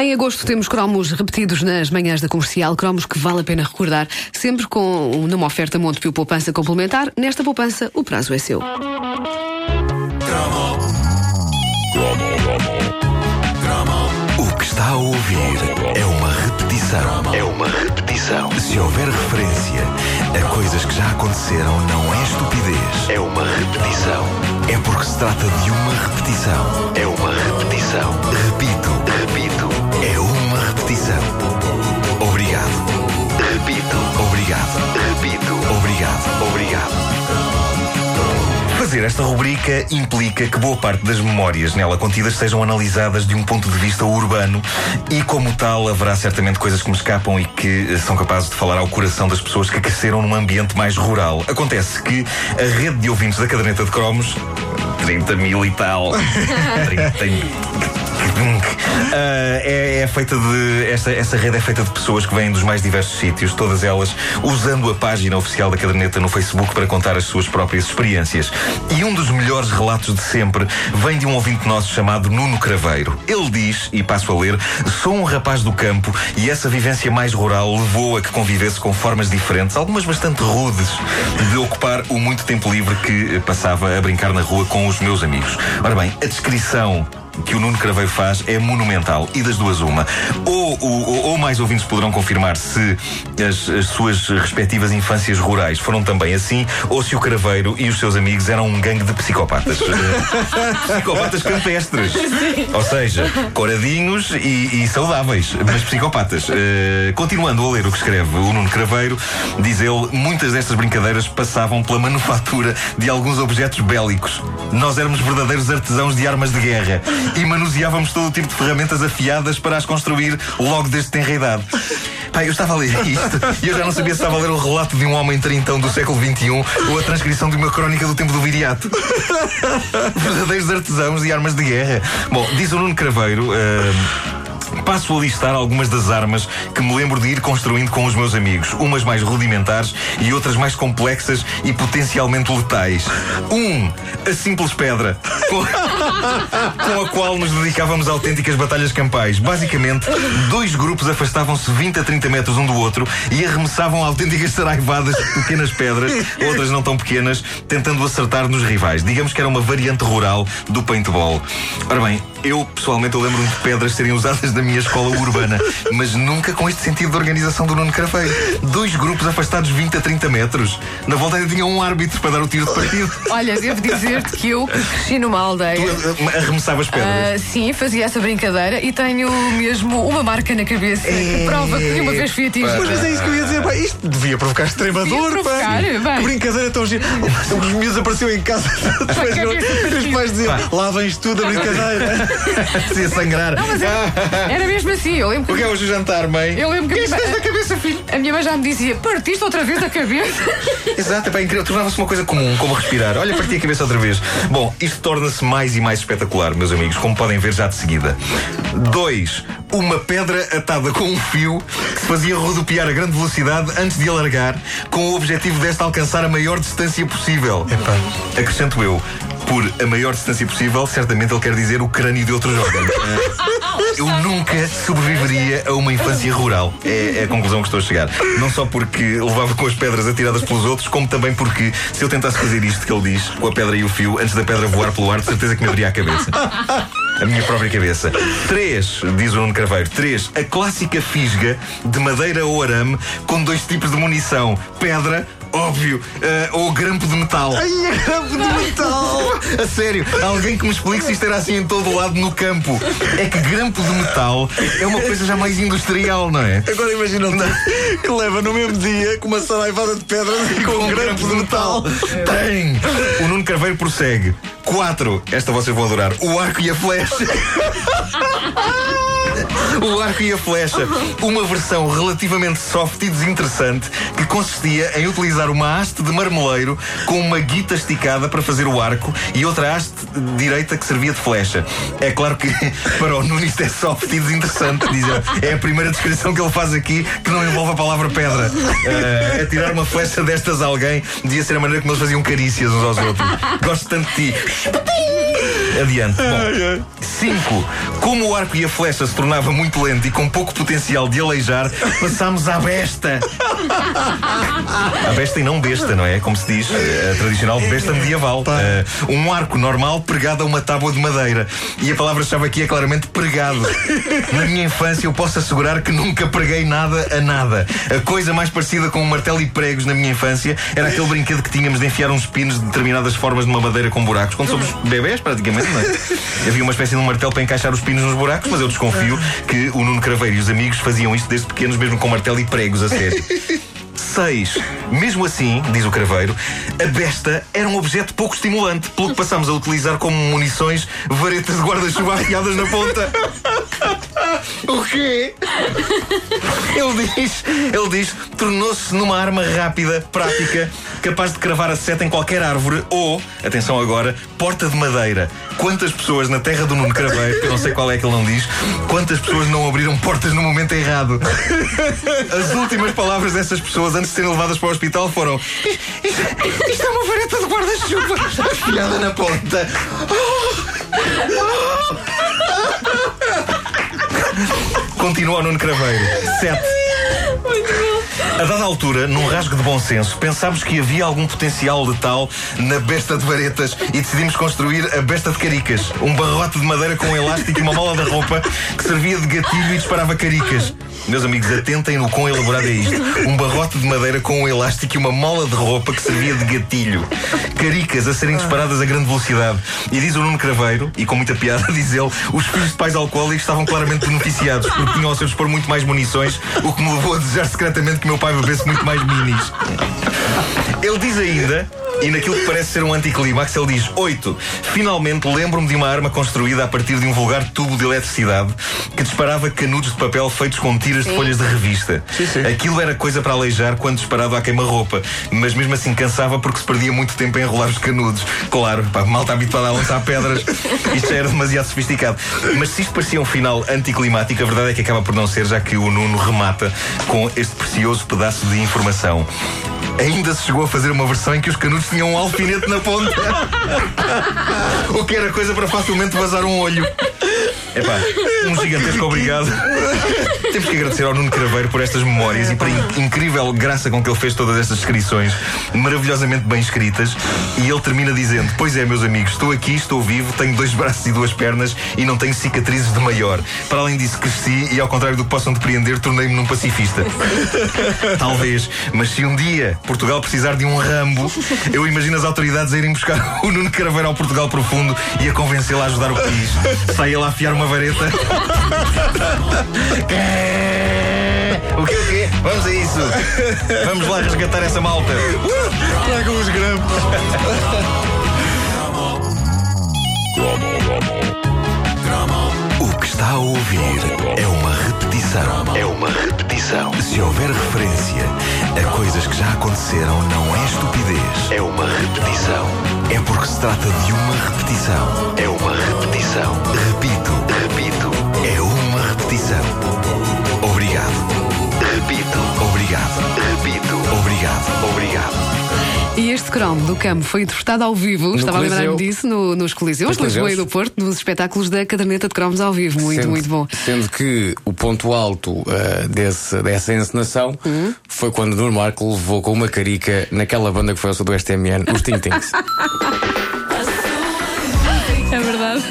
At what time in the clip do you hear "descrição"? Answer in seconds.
86.26-87.06, 285.90-286.34